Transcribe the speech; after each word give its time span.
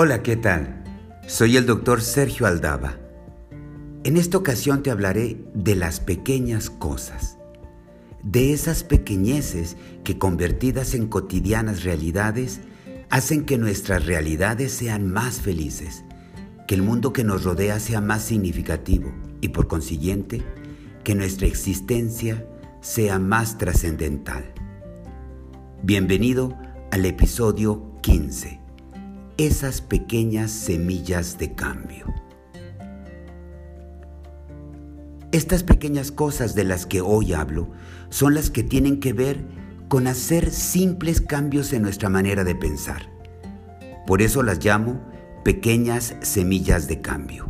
Hola, 0.00 0.22
¿qué 0.22 0.36
tal? 0.36 0.84
Soy 1.26 1.56
el 1.56 1.66
doctor 1.66 2.02
Sergio 2.02 2.46
Aldaba. 2.46 3.00
En 4.04 4.16
esta 4.16 4.38
ocasión 4.38 4.84
te 4.84 4.92
hablaré 4.92 5.44
de 5.54 5.74
las 5.74 5.98
pequeñas 5.98 6.70
cosas, 6.70 7.36
de 8.22 8.52
esas 8.52 8.84
pequeñeces 8.84 9.76
que 10.04 10.16
convertidas 10.16 10.94
en 10.94 11.08
cotidianas 11.08 11.82
realidades 11.82 12.60
hacen 13.10 13.44
que 13.44 13.58
nuestras 13.58 14.06
realidades 14.06 14.70
sean 14.70 15.10
más 15.10 15.40
felices, 15.40 16.04
que 16.68 16.76
el 16.76 16.82
mundo 16.82 17.12
que 17.12 17.24
nos 17.24 17.42
rodea 17.42 17.80
sea 17.80 18.00
más 18.00 18.22
significativo 18.22 19.12
y 19.40 19.48
por 19.48 19.66
consiguiente 19.66 20.44
que 21.02 21.16
nuestra 21.16 21.48
existencia 21.48 22.46
sea 22.82 23.18
más 23.18 23.58
trascendental. 23.58 24.44
Bienvenido 25.82 26.56
al 26.92 27.04
episodio 27.04 27.98
15 28.00 28.67
esas 29.38 29.80
pequeñas 29.80 30.50
semillas 30.50 31.38
de 31.38 31.54
cambio. 31.54 32.12
Estas 35.30 35.62
pequeñas 35.62 36.10
cosas 36.10 36.56
de 36.56 36.64
las 36.64 36.86
que 36.86 37.00
hoy 37.00 37.34
hablo 37.34 37.68
son 38.10 38.34
las 38.34 38.50
que 38.50 38.64
tienen 38.64 38.98
que 38.98 39.12
ver 39.12 39.44
con 39.86 40.08
hacer 40.08 40.50
simples 40.50 41.20
cambios 41.20 41.72
en 41.72 41.82
nuestra 41.82 42.08
manera 42.08 42.42
de 42.42 42.56
pensar. 42.56 43.08
Por 44.08 44.22
eso 44.22 44.42
las 44.42 44.64
llamo 44.64 45.00
pequeñas 45.44 46.16
semillas 46.20 46.88
de 46.88 47.00
cambio. 47.00 47.48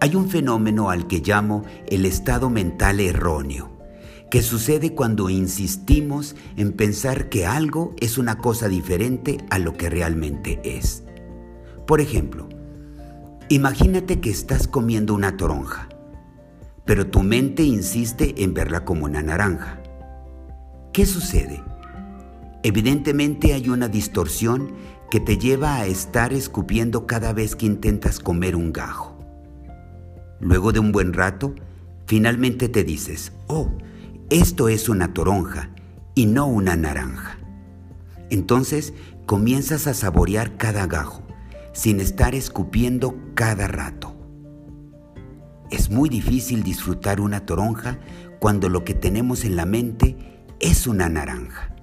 Hay 0.00 0.14
un 0.14 0.30
fenómeno 0.30 0.90
al 0.90 1.08
que 1.08 1.18
llamo 1.18 1.64
el 1.88 2.06
estado 2.06 2.50
mental 2.50 3.00
erróneo 3.00 3.71
que 4.32 4.40
sucede 4.40 4.94
cuando 4.94 5.28
insistimos 5.28 6.36
en 6.56 6.72
pensar 6.72 7.28
que 7.28 7.44
algo 7.44 7.94
es 8.00 8.16
una 8.16 8.38
cosa 8.38 8.66
diferente 8.66 9.36
a 9.50 9.58
lo 9.58 9.74
que 9.74 9.90
realmente 9.90 10.58
es. 10.64 11.04
Por 11.86 12.00
ejemplo, 12.00 12.48
imagínate 13.50 14.20
que 14.20 14.30
estás 14.30 14.66
comiendo 14.66 15.12
una 15.12 15.36
toronja, 15.36 15.86
pero 16.86 17.08
tu 17.08 17.22
mente 17.22 17.62
insiste 17.62 18.42
en 18.42 18.54
verla 18.54 18.86
como 18.86 19.04
una 19.04 19.22
naranja. 19.22 19.82
¿Qué 20.94 21.04
sucede? 21.04 21.62
Evidentemente 22.62 23.52
hay 23.52 23.68
una 23.68 23.88
distorsión 23.88 24.72
que 25.10 25.20
te 25.20 25.36
lleva 25.36 25.76
a 25.76 25.84
estar 25.84 26.32
escupiendo 26.32 27.06
cada 27.06 27.34
vez 27.34 27.54
que 27.54 27.66
intentas 27.66 28.18
comer 28.18 28.56
un 28.56 28.72
gajo. 28.72 29.14
Luego 30.40 30.72
de 30.72 30.78
un 30.78 30.90
buen 30.90 31.12
rato, 31.12 31.54
finalmente 32.06 32.70
te 32.70 32.82
dices, 32.82 33.32
oh, 33.46 33.70
esto 34.32 34.70
es 34.70 34.88
una 34.88 35.12
toronja 35.12 35.68
y 36.14 36.24
no 36.24 36.46
una 36.46 36.74
naranja. 36.74 37.36
Entonces 38.30 38.94
comienzas 39.26 39.86
a 39.86 39.92
saborear 39.92 40.56
cada 40.56 40.86
gajo, 40.86 41.22
sin 41.74 42.00
estar 42.00 42.34
escupiendo 42.34 43.14
cada 43.34 43.68
rato. 43.68 44.16
Es 45.70 45.90
muy 45.90 46.08
difícil 46.08 46.62
disfrutar 46.62 47.20
una 47.20 47.44
toronja 47.44 47.98
cuando 48.38 48.70
lo 48.70 48.84
que 48.84 48.94
tenemos 48.94 49.44
en 49.44 49.54
la 49.54 49.66
mente 49.66 50.16
es 50.60 50.86
una 50.86 51.10
naranja. 51.10 51.74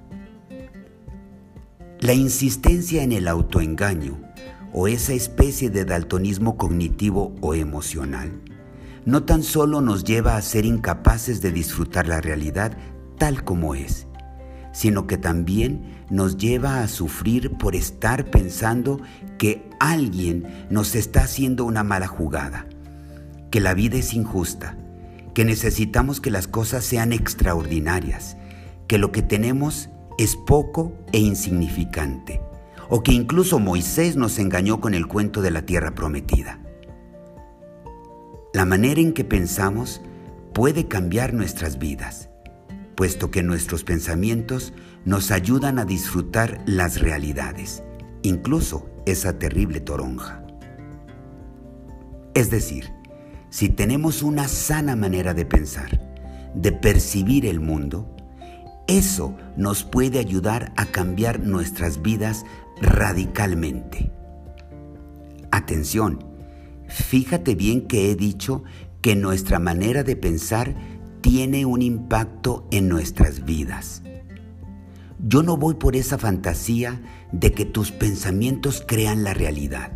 La 2.00 2.13
insistencia 2.13 3.03
en 3.03 3.11
el 3.11 3.28
autoengaño 3.28 4.19
o 4.73 4.88
esa 4.88 5.13
especie 5.13 5.69
de 5.69 5.86
daltonismo 5.86 6.58
cognitivo 6.58 7.36
o 7.41 7.53
emocional 7.53 8.41
no 9.10 9.24
tan 9.24 9.42
solo 9.42 9.82
nos 9.82 10.04
lleva 10.04 10.38
a 10.38 10.42
ser 10.44 10.66
incapaces 10.66 11.42
de 11.42 11.52
disfrutar 11.52 12.08
la 12.08 12.22
realidad 12.22 12.78
tal 13.18 13.44
como 13.44 13.74
es, 13.74 14.06
sino 14.72 15.08
que 15.08 15.18
también 15.18 16.06
nos 16.12 16.38
lleva 16.38 16.84
a 16.84 16.88
sufrir 16.88 17.58
por 17.58 17.76
estar 17.76 18.30
pensando 18.30 19.02
que 19.40 19.68
alguien 19.80 20.68
nos 20.69 20.94
está 20.94 21.24
haciendo 21.24 21.66
una 21.66 21.84
mala 21.84 22.06
jugada, 22.06 22.68
que 23.50 23.59
la 23.59 23.74
vida 23.74 23.98
es 23.98 24.14
injusta, 24.14 24.78
que 25.34 25.44
necesitamos 25.44 26.22
que 26.22 26.30
las 26.30 26.48
cosas 26.48 26.86
sean 26.86 27.12
extraordinarias, 27.12 28.38
que 28.88 29.00
lo 29.00 29.12
que 29.12 29.24
tenemos 29.24 29.90
es 30.19 30.36
poco 30.36 30.94
e 31.14 31.18
insignificante, 31.18 32.42
o 32.90 33.02
que 33.02 33.14
incluso 33.14 33.58
Moisés 33.58 34.18
nos 34.18 34.38
engañó 34.38 34.80
con 34.80 34.94
el 34.94 35.08
cuento 35.08 35.42
de 35.42 35.50
la 35.50 35.64
tierra 35.64 35.96
prometida. 35.96 36.59
La 38.52 38.66
manera 38.66 39.00
en 39.00 39.14
que 39.14 39.24
pensamos 39.24 40.02
puede 40.54 40.88
cambiar 40.88 41.34
nuestras 41.36 41.78
vidas, 41.78 42.30
puesto 42.96 43.30
que 43.30 43.44
nuestros 43.44 43.84
pensamientos 43.84 44.74
nos 45.06 45.30
ayudan 45.30 45.78
a 45.78 45.86
disfrutar 45.86 46.60
las 46.66 47.00
realidades, 47.00 47.84
incluso 48.24 48.90
esa 49.06 49.38
terrible 49.38 49.82
toronja. 49.82 50.44
Es 52.34 52.50
decir, 52.50 52.92
si 53.52 53.70
tenemos 53.70 54.24
una 54.24 54.48
sana 54.48 54.96
manera 54.96 55.36
de 55.36 55.46
pensar, 55.46 56.00
de 56.56 56.72
percibir 56.72 57.46
el 57.46 57.60
mundo, 57.60 58.16
eso 58.88 59.36
nos 59.58 59.84
puede 59.84 60.18
ayudar 60.18 60.74
a 60.76 60.88
cambiar 60.88 61.40
nuestras 61.40 62.02
vidas 62.02 62.46
radicalmente. 62.81 64.12
Atención, 65.52 66.28
Fíjate 66.89 67.53
bien 67.53 67.88
que 67.88 68.09
he 68.09 68.16
dicho 68.16 68.63
que 69.01 69.16
nuestra 69.16 69.59
manera 69.59 70.03
de 70.03 70.16
pensar 70.16 70.75
tiene 71.22 71.66
un 71.66 71.81
impacto 71.81 72.67
en 72.72 72.89
nuestras 72.89 73.45
vidas. 73.45 74.01
Yo 75.19 75.44
no 75.44 75.55
voy 75.55 75.75
por 75.75 75.95
esa 75.95 76.17
fantasía 76.17 77.01
de 77.31 77.51
que 77.51 77.66
tus 77.66 77.91
pensamientos 77.91 78.83
crean 78.85 79.23
la 79.23 79.33
realidad. 79.33 79.91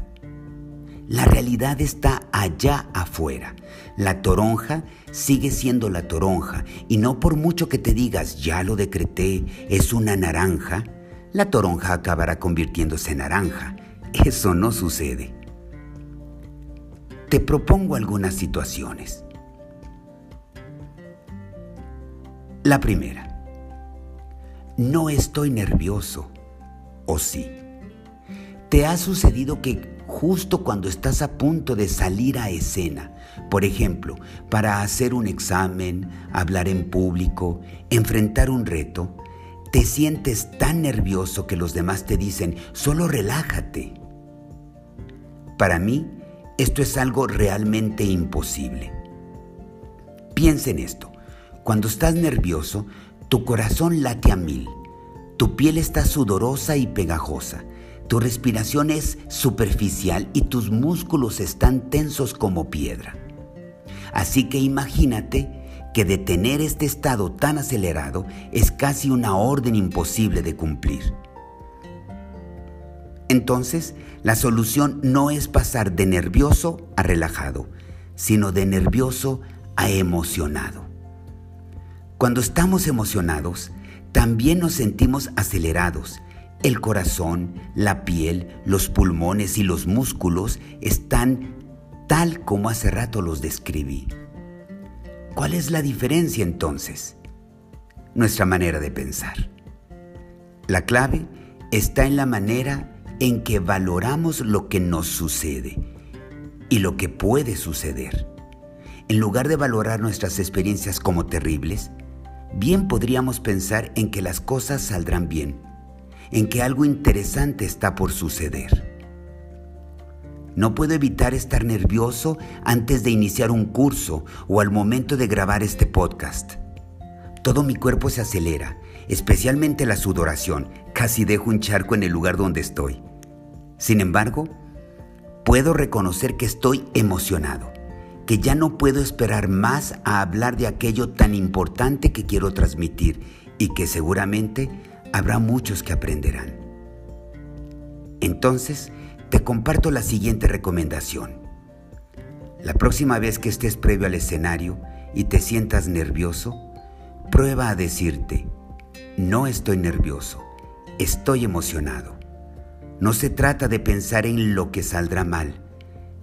La 1.07 1.25
realidad 1.25 1.81
está 1.81 2.29
allá 2.31 2.87
afuera. 2.93 3.55
La 3.97 4.21
toronja 4.21 4.83
sigue 5.11 5.49
siendo 5.49 5.89
la 5.89 6.07
toronja 6.07 6.63
y 6.87 6.97
no 6.97 7.19
por 7.19 7.35
mucho 7.35 7.69
que 7.69 7.77
te 7.77 7.93
digas 7.93 8.41
ya 8.41 8.63
lo 8.63 8.75
decreté, 8.75 9.45
es 9.69 9.93
una 9.93 10.15
naranja, 10.15 10.83
la 11.31 11.49
toronja 11.49 11.93
acabará 11.93 12.39
convirtiéndose 12.39 13.11
en 13.11 13.17
naranja. 13.17 13.75
Eso 14.13 14.53
no 14.53 14.71
sucede 14.71 15.42
te 17.33 17.39
propongo 17.39 17.95
algunas 17.95 18.35
situaciones. 18.35 19.25
La 22.61 22.79
primera, 22.79 23.43
no 24.77 25.09
estoy 25.09 25.49
nervioso, 25.49 26.29
¿o 27.07 27.17
sí? 27.17 27.49
¿Te 28.69 28.85
ha 28.85 28.97
sucedido 28.97 29.63
que 29.63 29.97
justo 30.05 30.63
cuando 30.63 30.87
estás 30.87 31.23
a 31.23 31.39
punto 31.39 31.75
de 31.75 31.87
salir 31.87 32.37
a 32.37 32.51
escena, 32.51 33.15
por 33.49 33.65
ejemplo, 33.65 34.15
para 34.51 34.83
hacer 34.83 35.15
un 35.15 35.25
examen, 35.25 36.11
hablar 36.33 36.67
en 36.67 36.87
público, 36.91 37.61
enfrentar 37.89 38.51
un 38.51 38.67
reto, 38.67 39.17
te 39.71 39.85
sientes 39.85 40.55
tan 40.59 40.83
nervioso 40.83 41.47
que 41.47 41.55
los 41.55 41.73
demás 41.73 42.05
te 42.05 42.15
dicen, 42.15 42.57
solo 42.73 43.07
relájate? 43.07 43.95
Para 45.57 45.79
mí, 45.79 46.12
esto 46.57 46.81
es 46.81 46.97
algo 46.97 47.27
realmente 47.27 48.03
imposible. 48.03 48.93
Piensa 50.33 50.69
en 50.69 50.79
esto. 50.79 51.11
Cuando 51.63 51.87
estás 51.87 52.15
nervioso, 52.15 52.85
tu 53.29 53.45
corazón 53.45 54.03
late 54.03 54.31
a 54.31 54.35
mil, 54.35 54.67
tu 55.37 55.55
piel 55.55 55.77
está 55.77 56.05
sudorosa 56.05 56.75
y 56.75 56.87
pegajosa, 56.87 57.63
tu 58.07 58.19
respiración 58.19 58.89
es 58.89 59.17
superficial 59.29 60.29
y 60.33 60.41
tus 60.41 60.69
músculos 60.69 61.39
están 61.39 61.89
tensos 61.89 62.33
como 62.33 62.69
piedra. 62.69 63.15
Así 64.13 64.49
que 64.49 64.59
imagínate 64.59 65.63
que 65.93 66.05
detener 66.05 66.61
este 66.61 66.85
estado 66.85 67.31
tan 67.31 67.57
acelerado 67.57 68.25
es 68.51 68.71
casi 68.71 69.09
una 69.09 69.35
orden 69.37 69.75
imposible 69.75 70.41
de 70.41 70.55
cumplir. 70.55 71.13
Entonces, 73.29 73.95
la 74.23 74.35
solución 74.35 74.99
no 75.03 75.31
es 75.31 75.47
pasar 75.47 75.93
de 75.93 76.05
nervioso 76.05 76.87
a 76.95 77.03
relajado, 77.03 77.69
sino 78.15 78.51
de 78.51 78.65
nervioso 78.65 79.41
a 79.75 79.89
emocionado. 79.89 80.85
Cuando 82.17 82.41
estamos 82.41 82.87
emocionados, 82.87 83.71
también 84.11 84.59
nos 84.59 84.73
sentimos 84.73 85.31
acelerados. 85.35 86.21
El 86.61 86.79
corazón, 86.79 87.55
la 87.75 88.05
piel, 88.05 88.47
los 88.65 88.87
pulmones 88.87 89.57
y 89.57 89.63
los 89.63 89.87
músculos 89.87 90.59
están 90.81 91.55
tal 92.07 92.41
como 92.41 92.69
hace 92.69 92.91
rato 92.91 93.21
los 93.21 93.41
describí. 93.41 94.07
¿Cuál 95.35 95.53
es 95.53 95.71
la 95.71 95.81
diferencia 95.81 96.43
entonces? 96.43 97.17
Nuestra 98.13 98.45
manera 98.45 98.79
de 98.79 98.91
pensar. 98.91 99.49
La 100.67 100.85
clave 100.85 101.25
está 101.71 102.05
en 102.05 102.15
la 102.15 102.27
manera 102.27 102.92
en 103.23 103.41
que 103.41 103.59
valoramos 103.59 104.41
lo 104.41 104.67
que 104.67 104.81
nos 104.81 105.07
sucede 105.07 105.79
y 106.67 106.79
lo 106.79 106.97
que 106.97 107.07
puede 107.07 107.55
suceder. 107.55 108.27
En 109.07 109.17
lugar 109.17 109.47
de 109.47 109.55
valorar 109.55 110.01
nuestras 110.01 110.39
experiencias 110.39 110.99
como 110.99 111.25
terribles, 111.25 111.89
bien 112.53 112.89
podríamos 112.89 113.39
pensar 113.39 113.93
en 113.95 114.11
que 114.11 114.21
las 114.21 114.41
cosas 114.41 114.81
saldrán 114.81 115.29
bien, 115.29 115.61
en 116.31 116.49
que 116.49 116.61
algo 116.61 116.83
interesante 116.83 117.63
está 117.63 117.95
por 117.95 118.11
suceder. 118.11 118.91
No 120.57 120.75
puedo 120.75 120.93
evitar 120.93 121.33
estar 121.33 121.63
nervioso 121.63 122.37
antes 122.65 123.05
de 123.05 123.11
iniciar 123.11 123.51
un 123.51 123.67
curso 123.67 124.25
o 124.49 124.59
al 124.59 124.69
momento 124.69 125.15
de 125.15 125.27
grabar 125.27 125.63
este 125.63 125.85
podcast. 125.85 126.55
Todo 127.41 127.63
mi 127.63 127.75
cuerpo 127.75 128.09
se 128.09 128.19
acelera, 128.19 128.81
especialmente 129.07 129.85
la 129.85 129.95
sudoración. 129.95 130.67
Casi 130.93 131.23
dejo 131.23 131.51
un 131.51 131.61
charco 131.61 131.95
en 131.95 132.03
el 132.03 132.11
lugar 132.11 132.35
donde 132.35 132.59
estoy. 132.59 133.01
Sin 133.83 133.99
embargo, 133.99 134.47
puedo 135.43 135.73
reconocer 135.73 136.37
que 136.37 136.45
estoy 136.45 136.85
emocionado, 136.93 137.73
que 138.25 138.39
ya 138.39 138.55
no 138.55 138.77
puedo 138.77 139.01
esperar 139.01 139.49
más 139.49 139.95
a 140.05 140.21
hablar 140.21 140.55
de 140.55 140.67
aquello 140.67 141.09
tan 141.09 141.35
importante 141.35 142.13
que 142.13 142.25
quiero 142.25 142.53
transmitir 142.53 143.19
y 143.57 143.73
que 143.73 143.85
seguramente 143.85 144.69
habrá 145.11 145.37
muchos 145.37 145.83
que 145.83 145.91
aprenderán. 145.91 146.55
Entonces, 148.21 148.93
te 149.29 149.43
comparto 149.43 149.91
la 149.91 150.01
siguiente 150.01 150.47
recomendación. 150.47 151.41
La 152.61 152.75
próxima 152.75 153.19
vez 153.19 153.37
que 153.37 153.49
estés 153.49 153.75
previo 153.75 154.07
al 154.07 154.13
escenario 154.13 154.79
y 155.13 155.25
te 155.25 155.39
sientas 155.39 155.89
nervioso, 155.89 156.55
prueba 157.31 157.67
a 157.67 157.75
decirte, 157.75 158.47
no 159.17 159.45
estoy 159.45 159.75
nervioso, 159.75 160.41
estoy 160.99 161.43
emocionado. 161.43 162.22
No 162.99 163.13
se 163.13 163.29
trata 163.29 163.67
de 163.67 163.79
pensar 163.79 164.25
en 164.25 164.55
lo 164.55 164.71
que 164.71 164.83
saldrá 164.83 165.23
mal, 165.23 165.61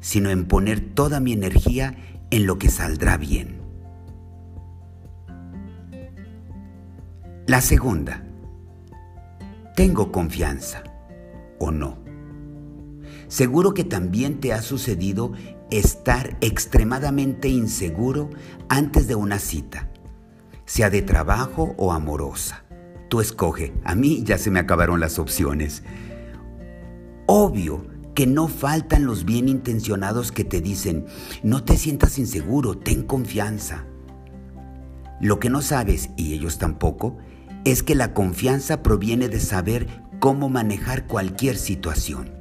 sino 0.01 0.31
en 0.31 0.47
poner 0.47 0.81
toda 0.81 1.21
mi 1.21 1.33
energía 1.33 1.97
en 2.31 2.47
lo 2.47 2.59
que 2.59 2.69
saldrá 2.69 3.17
bien. 3.17 3.61
La 7.47 7.61
segunda, 7.61 8.23
¿tengo 9.75 10.13
confianza 10.13 10.85
o 11.59 11.71
no? 11.71 11.99
Seguro 13.27 13.75
que 13.75 13.85
también 13.85 14.41
te 14.41 14.53
ha 14.53 14.63
sucedido 14.63 15.33
estar 15.71 16.37
extremadamente 16.41 17.49
inseguro 17.49 18.31
antes 18.69 19.07
de 19.07 19.15
una 19.15 19.39
cita, 19.39 19.89
sea 20.65 20.91
de 20.91 21.03
trabajo 21.03 21.75
o 21.77 21.93
amorosa. 21.93 22.65
Tú 23.09 23.21
escoge, 23.21 23.73
a 23.85 23.95
mí 23.95 24.23
ya 24.25 24.39
se 24.39 24.51
me 24.51 24.61
acabaron 24.61 25.01
las 25.01 25.19
opciones. 25.19 25.83
Obvio 27.33 27.87
que 28.17 28.27
no 28.27 28.49
faltan 28.49 29.07
los 29.07 29.25
bien 29.25 29.49
intencionados 29.49 30.33
que 30.33 30.43
te 30.43 30.61
dicen, 30.61 31.07
no 31.45 31.63
te 31.63 31.77
sientas 31.77 32.19
inseguro, 32.19 32.77
ten 32.77 33.05
confianza. 33.05 33.85
Lo 35.21 35.39
que 35.39 35.49
no 35.49 35.63
sabes, 35.63 36.11
y 36.17 36.35
ellos 36.35 36.59
tampoco, 36.59 37.19
es 37.65 37.85
que 37.85 37.95
la 37.95 38.15
confianza 38.15 38.83
proviene 38.83 39.29
de 39.29 39.39
saber 39.39 39.87
cómo 40.19 40.49
manejar 40.49 41.07
cualquier 41.07 41.57
situación 41.57 42.33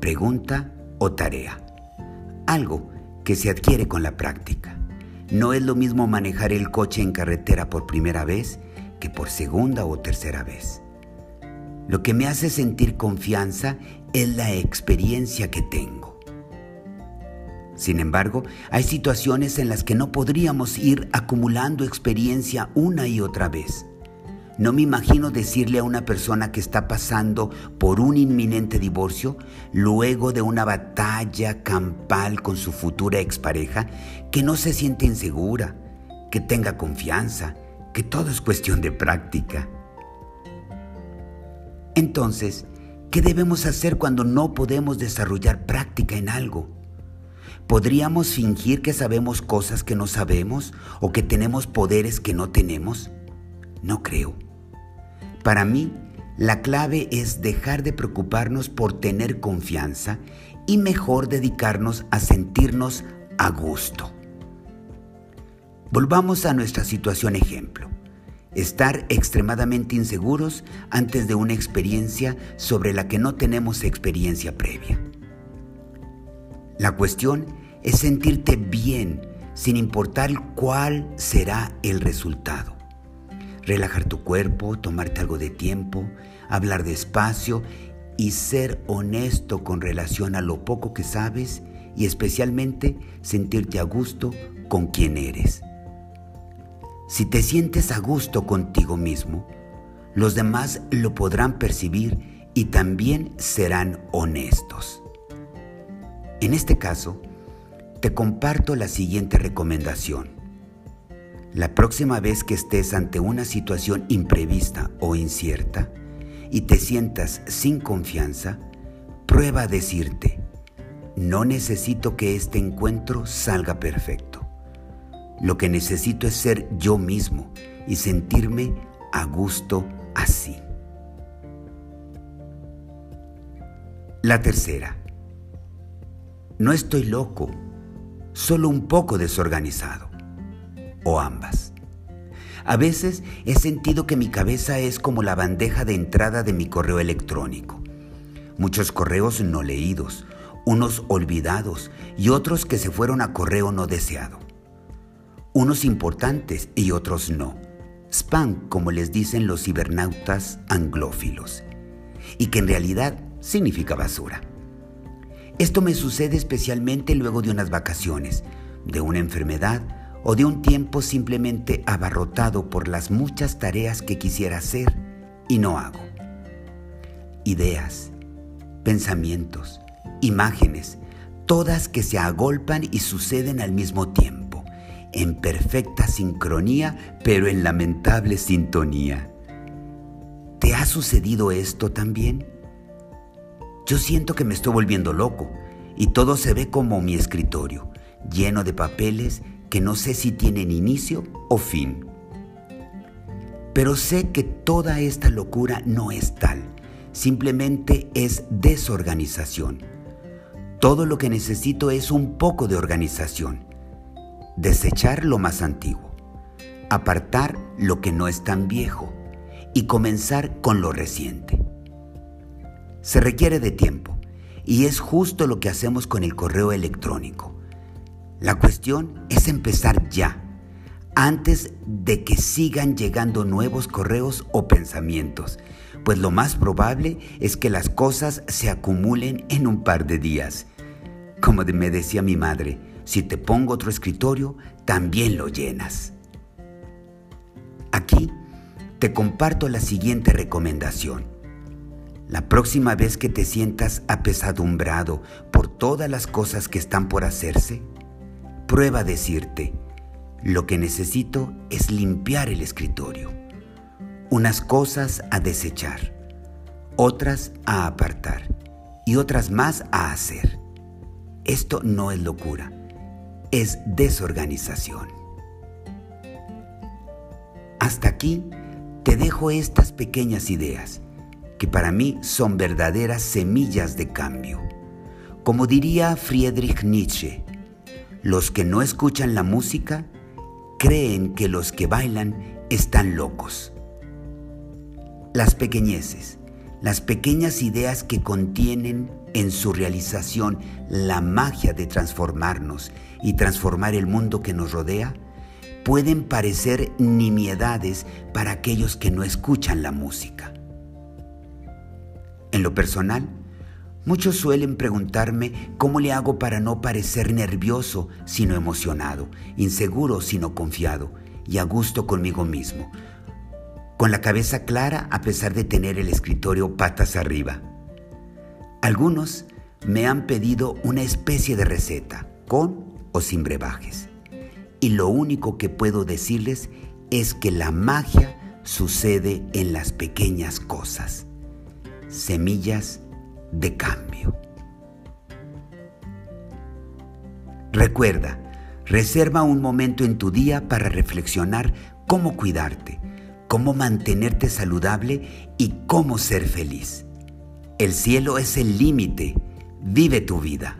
pregunta 0.00 0.72
o 0.98 1.12
tarea. 1.12 1.60
Algo 2.46 2.88
que 3.24 3.36
se 3.36 3.50
adquiere 3.50 3.88
con 3.88 4.02
la 4.02 4.16
práctica. 4.16 4.78
No 5.30 5.52
es 5.52 5.60
lo 5.60 5.74
mismo 5.74 6.06
manejar 6.06 6.54
el 6.54 6.70
coche 6.70 7.02
en 7.02 7.12
carretera 7.12 7.68
por 7.68 7.86
primera 7.86 8.24
vez 8.24 8.58
que 9.00 9.10
por 9.10 9.28
segunda 9.28 9.84
o 9.84 9.98
tercera 9.98 10.44
vez. 10.44 10.80
Lo 11.88 12.02
que 12.02 12.12
me 12.12 12.26
hace 12.26 12.50
sentir 12.50 12.96
confianza 12.98 13.78
es 14.12 14.28
la 14.36 14.52
experiencia 14.52 15.50
que 15.50 15.62
tengo. 15.62 16.20
Sin 17.74 17.98
embargo, 17.98 18.42
hay 18.70 18.82
situaciones 18.82 19.58
en 19.58 19.70
las 19.70 19.84
que 19.84 19.94
no 19.94 20.12
podríamos 20.12 20.78
ir 20.78 21.08
acumulando 21.12 21.84
experiencia 21.84 22.68
una 22.74 23.06
y 23.06 23.20
otra 23.22 23.48
vez. 23.48 23.86
No 24.58 24.72
me 24.72 24.82
imagino 24.82 25.30
decirle 25.30 25.78
a 25.78 25.84
una 25.84 26.04
persona 26.04 26.52
que 26.52 26.60
está 26.60 26.88
pasando 26.88 27.50
por 27.78 28.00
un 28.00 28.16
inminente 28.16 28.78
divorcio, 28.78 29.38
luego 29.72 30.32
de 30.32 30.42
una 30.42 30.64
batalla 30.66 31.62
campal 31.62 32.42
con 32.42 32.56
su 32.56 32.72
futura 32.72 33.20
expareja, 33.20 33.86
que 34.30 34.42
no 34.42 34.56
se 34.56 34.74
siente 34.74 35.06
insegura, 35.06 35.76
que 36.30 36.40
tenga 36.40 36.76
confianza, 36.76 37.54
que 37.94 38.02
todo 38.02 38.30
es 38.30 38.40
cuestión 38.40 38.80
de 38.80 38.90
práctica. 38.90 39.68
Entonces, 41.98 42.64
¿qué 43.10 43.22
debemos 43.22 43.66
hacer 43.66 43.98
cuando 43.98 44.22
no 44.22 44.54
podemos 44.54 44.98
desarrollar 44.98 45.66
práctica 45.66 46.14
en 46.14 46.28
algo? 46.28 46.68
¿Podríamos 47.66 48.28
fingir 48.28 48.82
que 48.82 48.92
sabemos 48.92 49.42
cosas 49.42 49.82
que 49.82 49.96
no 49.96 50.06
sabemos 50.06 50.72
o 51.00 51.10
que 51.10 51.24
tenemos 51.24 51.66
poderes 51.66 52.20
que 52.20 52.34
no 52.34 52.50
tenemos? 52.50 53.10
No 53.82 54.04
creo. 54.04 54.36
Para 55.42 55.64
mí, 55.64 55.92
la 56.36 56.62
clave 56.62 57.08
es 57.10 57.42
dejar 57.42 57.82
de 57.82 57.92
preocuparnos 57.92 58.68
por 58.68 58.92
tener 58.92 59.40
confianza 59.40 60.20
y 60.68 60.78
mejor 60.78 61.28
dedicarnos 61.28 62.06
a 62.12 62.20
sentirnos 62.20 63.02
a 63.38 63.50
gusto. 63.50 64.12
Volvamos 65.90 66.46
a 66.46 66.54
nuestra 66.54 66.84
situación 66.84 67.34
ejemplo. 67.34 67.90
Estar 68.54 69.06
extremadamente 69.08 69.94
inseguros 69.96 70.64
antes 70.90 71.28
de 71.28 71.34
una 71.34 71.52
experiencia 71.52 72.36
sobre 72.56 72.92
la 72.92 73.08
que 73.08 73.18
no 73.18 73.34
tenemos 73.34 73.84
experiencia 73.84 74.56
previa. 74.56 75.00
La 76.78 76.92
cuestión 76.92 77.46
es 77.82 77.98
sentirte 77.98 78.56
bien 78.56 79.20
sin 79.54 79.76
importar 79.76 80.54
cuál 80.54 81.12
será 81.16 81.72
el 81.82 82.00
resultado 82.00 82.78
relajar 83.68 84.04
tu 84.04 84.24
cuerpo, 84.24 84.78
tomarte 84.78 85.20
algo 85.20 85.38
de 85.38 85.50
tiempo, 85.50 86.08
hablar 86.48 86.82
despacio 86.82 87.62
y 88.16 88.32
ser 88.32 88.82
honesto 88.88 89.62
con 89.62 89.80
relación 89.80 90.34
a 90.34 90.40
lo 90.40 90.64
poco 90.64 90.92
que 90.94 91.04
sabes 91.04 91.62
y 91.94 92.06
especialmente 92.06 92.96
sentirte 93.20 93.78
a 93.78 93.82
gusto 93.82 94.32
con 94.68 94.88
quien 94.88 95.16
eres. 95.16 95.62
Si 97.08 97.24
te 97.24 97.42
sientes 97.42 97.90
a 97.90 98.00
gusto 98.00 98.46
contigo 98.46 98.98
mismo, 98.98 99.48
los 100.14 100.34
demás 100.34 100.82
lo 100.90 101.14
podrán 101.14 101.58
percibir 101.58 102.50
y 102.52 102.66
también 102.66 103.32
serán 103.38 103.98
honestos. 104.12 105.02
En 106.42 106.52
este 106.52 106.76
caso, 106.76 107.22
te 108.02 108.12
comparto 108.12 108.76
la 108.76 108.88
siguiente 108.88 109.38
recomendación. 109.38 110.28
La 111.54 111.74
próxima 111.74 112.20
vez 112.20 112.44
que 112.44 112.52
estés 112.52 112.92
ante 112.92 113.20
una 113.20 113.46
situación 113.46 114.04
imprevista 114.08 114.90
o 115.00 115.16
incierta 115.16 115.90
y 116.50 116.62
te 116.62 116.76
sientas 116.76 117.40
sin 117.46 117.80
confianza, 117.80 118.58
prueba 119.24 119.62
a 119.62 119.66
decirte, 119.66 120.40
no 121.16 121.46
necesito 121.46 122.16
que 122.16 122.36
este 122.36 122.58
encuentro 122.58 123.24
salga 123.24 123.80
perfecto. 123.80 124.37
Lo 125.40 125.56
que 125.56 125.68
necesito 125.68 126.26
es 126.26 126.34
ser 126.34 126.68
yo 126.78 126.98
mismo 126.98 127.52
y 127.86 127.96
sentirme 127.96 128.74
a 129.12 129.24
gusto 129.24 129.86
así. 130.14 130.56
La 134.22 134.42
tercera. 134.42 134.96
No 136.58 136.72
estoy 136.72 137.04
loco, 137.04 137.50
solo 138.32 138.68
un 138.68 138.88
poco 138.88 139.16
desorganizado 139.16 140.10
o 141.04 141.20
ambas. 141.20 141.72
A 142.64 142.76
veces 142.76 143.22
he 143.46 143.54
sentido 143.54 144.06
que 144.06 144.16
mi 144.16 144.28
cabeza 144.28 144.78
es 144.78 144.98
como 144.98 145.22
la 145.22 145.34
bandeja 145.34 145.84
de 145.84 145.94
entrada 145.94 146.42
de 146.42 146.52
mi 146.52 146.66
correo 146.66 146.98
electrónico. 146.98 147.80
Muchos 148.58 148.90
correos 148.90 149.40
no 149.40 149.62
leídos, 149.62 150.26
unos 150.66 151.04
olvidados 151.08 151.90
y 152.18 152.28
otros 152.30 152.66
que 152.66 152.76
se 152.76 152.90
fueron 152.90 153.22
a 153.22 153.32
correo 153.32 153.70
no 153.70 153.86
deseado. 153.86 154.47
Unos 155.58 155.84
importantes 155.84 156.68
y 156.76 156.92
otros 156.92 157.30
no. 157.30 157.56
Spam, 158.12 158.68
como 158.68 158.92
les 158.92 159.10
dicen 159.10 159.48
los 159.48 159.64
cibernautas 159.64 160.60
anglófilos. 160.68 161.64
Y 162.38 162.46
que 162.46 162.60
en 162.60 162.68
realidad 162.68 163.18
significa 163.40 163.96
basura. 163.96 164.40
Esto 165.58 165.82
me 165.82 165.94
sucede 165.94 166.36
especialmente 166.36 167.16
luego 167.16 167.42
de 167.42 167.50
unas 167.50 167.70
vacaciones, 167.70 168.44
de 168.86 169.00
una 169.00 169.18
enfermedad 169.18 169.82
o 170.22 170.36
de 170.36 170.44
un 170.44 170.62
tiempo 170.62 171.02
simplemente 171.02 171.82
abarrotado 171.86 172.70
por 172.70 172.86
las 172.86 173.10
muchas 173.10 173.58
tareas 173.58 174.00
que 174.00 174.16
quisiera 174.16 174.58
hacer 174.58 174.94
y 175.48 175.58
no 175.58 175.76
hago. 175.76 175.98
Ideas, 177.42 178.12
pensamientos, 178.84 179.80
imágenes, 180.20 180.98
todas 181.46 181.88
que 181.88 182.04
se 182.04 182.16
agolpan 182.16 182.84
y 182.92 183.00
suceden 183.00 183.60
al 183.60 183.72
mismo 183.72 184.12
tiempo, 184.12 184.47
en 185.12 185.34
perfecta 185.36 186.06
sincronía, 186.06 187.18
pero 187.24 187.46
en 187.46 187.64
lamentable 187.64 188.36
sintonía. 188.36 189.30
¿Te 190.58 190.74
ha 190.74 190.84
sucedido 190.84 191.50
esto 191.50 191.92
también? 191.92 192.46
Yo 193.86 193.96
siento 193.98 194.34
que 194.34 194.44
me 194.44 194.54
estoy 194.54 194.72
volviendo 194.72 195.12
loco 195.12 195.50
y 195.96 196.08
todo 196.08 196.36
se 196.36 196.52
ve 196.52 196.68
como 196.68 197.00
mi 197.00 197.14
escritorio, 197.14 197.90
lleno 198.30 198.64
de 198.64 198.74
papeles 198.74 199.42
que 199.70 199.80
no 199.80 199.94
sé 199.94 200.14
si 200.14 200.32
tienen 200.32 200.70
inicio 200.70 201.24
o 201.48 201.58
fin. 201.58 202.06
Pero 203.72 203.96
sé 203.96 204.30
que 204.30 204.42
toda 204.42 205.00
esta 205.00 205.30
locura 205.30 205.82
no 205.86 206.10
es 206.10 206.34
tal, 206.34 206.62
simplemente 207.12 208.10
es 208.14 208.44
desorganización. 208.50 209.78
Todo 210.80 211.06
lo 211.06 211.18
que 211.18 211.30
necesito 211.30 211.90
es 211.90 212.10
un 212.10 212.38
poco 212.38 212.68
de 212.68 212.76
organización. 212.76 213.67
Desechar 214.60 215.24
lo 215.24 215.38
más 215.38 215.62
antiguo, 215.62 216.16
apartar 216.90 217.56
lo 217.78 218.00
que 218.00 218.10
no 218.10 218.26
es 218.26 218.42
tan 218.42 218.66
viejo 218.66 219.14
y 219.72 219.86
comenzar 219.86 220.60
con 220.60 220.80
lo 220.80 220.90
reciente. 220.90 221.64
Se 223.00 223.20
requiere 223.20 223.60
de 223.60 223.70
tiempo 223.70 224.18
y 224.64 224.86
es 224.86 224.98
justo 224.98 225.46
lo 225.46 225.60
que 225.60 225.68
hacemos 225.68 226.08
con 226.08 226.24
el 226.24 226.34
correo 226.34 226.72
electrónico. 226.72 227.56
La 228.40 228.56
cuestión 228.56 229.24
es 229.28 229.46
empezar 229.46 230.08
ya, 230.08 230.42
antes 231.14 231.74
de 231.86 232.24
que 232.24 232.36
sigan 232.36 232.96
llegando 232.96 233.44
nuevos 233.44 233.86
correos 233.86 234.44
o 234.50 234.66
pensamientos, 234.66 235.60
pues 236.04 236.18
lo 236.18 236.32
más 236.32 236.56
probable 236.56 237.18
es 237.38 237.56
que 237.56 237.70
las 237.70 237.88
cosas 237.88 238.42
se 238.48 238.70
acumulen 238.70 239.44
en 239.50 239.68
un 239.68 239.84
par 239.84 240.04
de 240.04 240.18
días. 240.18 240.66
Como 241.40 241.62
me 241.62 241.90
decía 241.90 242.22
mi 242.22 242.36
madre, 242.36 242.87
si 243.08 243.22
te 243.22 243.38
pongo 243.38 243.72
otro 243.72 243.88
escritorio, 243.88 244.58
también 244.84 245.38
lo 245.38 245.48
llenas. 245.48 246.12
Aquí 247.90 248.30
te 248.98 249.14
comparto 249.14 249.70
la 249.70 249.80
siguiente 249.80 250.30
recomendación. 250.30 251.24
La 252.28 252.50
próxima 252.50 252.96
vez 252.96 253.16
que 253.16 253.30
te 253.30 253.46
sientas 253.46 254.02
apesadumbrado 254.08 255.22
por 255.50 255.68
todas 255.68 256.10
las 256.10 256.26
cosas 256.26 256.68
que 256.68 256.78
están 256.78 257.08
por 257.08 257.24
hacerse, 257.24 257.80
prueba 258.66 259.04
decirte, 259.04 259.72
lo 260.42 260.66
que 260.66 260.76
necesito 260.76 261.54
es 261.70 261.90
limpiar 261.90 262.50
el 262.50 262.60
escritorio, 262.60 263.32
unas 264.28 264.60
cosas 264.60 265.22
a 265.30 265.40
desechar, 265.40 266.14
otras 266.96 267.52
a 267.64 267.86
apartar 267.86 268.54
y 269.06 269.16
otras 269.16 269.50
más 269.50 269.84
a 269.92 270.12
hacer. 270.12 270.58
Esto 271.46 271.80
no 271.82 272.12
es 272.12 272.20
locura, 272.20 272.70
es 273.50 273.78
desorganización. 273.86 275.08
Hasta 277.80 278.08
aquí 278.08 278.44
te 279.04 279.16
dejo 279.16 279.50
estas 279.50 279.92
pequeñas 279.92 280.50
ideas 280.50 281.00
que 281.58 281.66
para 281.66 281.92
mí 281.92 282.18
son 282.22 282.56
verdaderas 282.56 283.22
semillas 283.22 283.96
de 283.96 284.08
cambio. 284.08 284.60
Como 285.44 285.66
diría 285.66 286.16
Friedrich 286.16 286.84
Nietzsche, 286.84 287.44
los 288.22 288.50
que 288.50 288.64
no 288.64 288.82
escuchan 288.82 289.34
la 289.34 289.42
música 289.42 290.06
creen 290.78 291.34
que 291.34 291.48
los 291.48 291.72
que 291.72 291.86
bailan 291.86 292.60
están 292.70 293.16
locos. 293.16 293.72
Las 295.34 295.54
pequeñeces, 295.54 296.37
las 296.80 297.00
pequeñas 297.00 297.62
ideas 297.62 298.04
que 298.04 298.22
contienen 298.22 299.10
en 299.34 299.50
su 299.50 299.72
realización 299.72 300.58
la 300.88 301.20
magia 301.20 301.72
de 301.72 301.86
transformarnos 301.86 302.92
y 303.22 303.34
transformar 303.34 303.94
el 303.94 304.06
mundo 304.06 304.40
que 304.40 304.54
nos 304.54 304.72
rodea, 304.72 305.14
pueden 305.84 306.24
parecer 306.24 306.92
nimiedades 306.98 308.06
para 308.32 308.52
aquellos 308.52 308.96
que 308.96 309.10
no 309.10 309.22
escuchan 309.22 309.82
la 309.82 309.92
música. 309.92 310.52
En 312.52 312.62
lo 312.62 312.74
personal, 312.74 313.28
muchos 314.04 314.36
suelen 314.36 314.76
preguntarme 314.76 315.72
cómo 315.78 316.00
le 316.00 316.12
hago 316.12 316.38
para 316.38 316.60
no 316.60 316.80
parecer 316.80 317.32
nervioso 317.32 318.08
sino 318.24 318.54
emocionado, 318.54 319.28
inseguro 319.56 320.20
sino 320.20 320.54
confiado 320.54 321.12
y 321.46 321.58
a 321.58 321.62
gusto 321.62 322.06
conmigo 322.06 322.44
mismo, 322.44 322.90
con 323.98 324.12
la 324.12 324.20
cabeza 324.20 324.64
clara 324.64 325.08
a 325.10 325.20
pesar 325.20 325.52
de 325.52 325.64
tener 325.64 325.98
el 325.98 326.08
escritorio 326.08 326.76
patas 326.76 327.16
arriba. 327.16 327.60
Algunos 328.80 329.44
me 329.86 330.06
han 330.06 330.26
pedido 330.26 330.76
una 330.84 331.02
especie 331.02 331.56
de 331.56 331.64
receta, 331.64 332.28
con 332.46 332.86
o 333.10 333.20
sin 333.20 333.42
brebajes. 333.42 334.08
Y 334.80 334.90
lo 334.90 335.08
único 335.08 335.58
que 335.58 335.68
puedo 335.68 336.04
decirles 336.04 336.70
es 337.10 337.34
que 337.34 337.50
la 337.50 337.72
magia 337.72 338.38
sucede 338.62 339.42
en 339.52 339.72
las 339.72 339.90
pequeñas 339.90 340.60
cosas, 340.60 341.26
semillas 342.06 343.00
de 343.50 343.76
cambio. 343.76 344.36
Recuerda, 347.72 348.38
reserva 348.86 349.42
un 349.42 349.60
momento 349.60 350.04
en 350.04 350.18
tu 350.18 350.30
día 350.30 350.68
para 350.68 350.88
reflexionar 350.88 351.74
cómo 352.06 352.36
cuidarte, 352.36 353.00
cómo 353.48 353.74
mantenerte 353.74 354.48
saludable 354.48 355.50
y 355.58 355.74
cómo 355.86 356.18
ser 356.18 356.46
feliz. 356.46 357.06
El 357.78 357.92
cielo 357.92 358.38
es 358.38 358.56
el 358.56 358.78
límite. 358.78 359.34
Vive 359.82 360.20
tu 360.20 360.40
vida. 360.40 360.76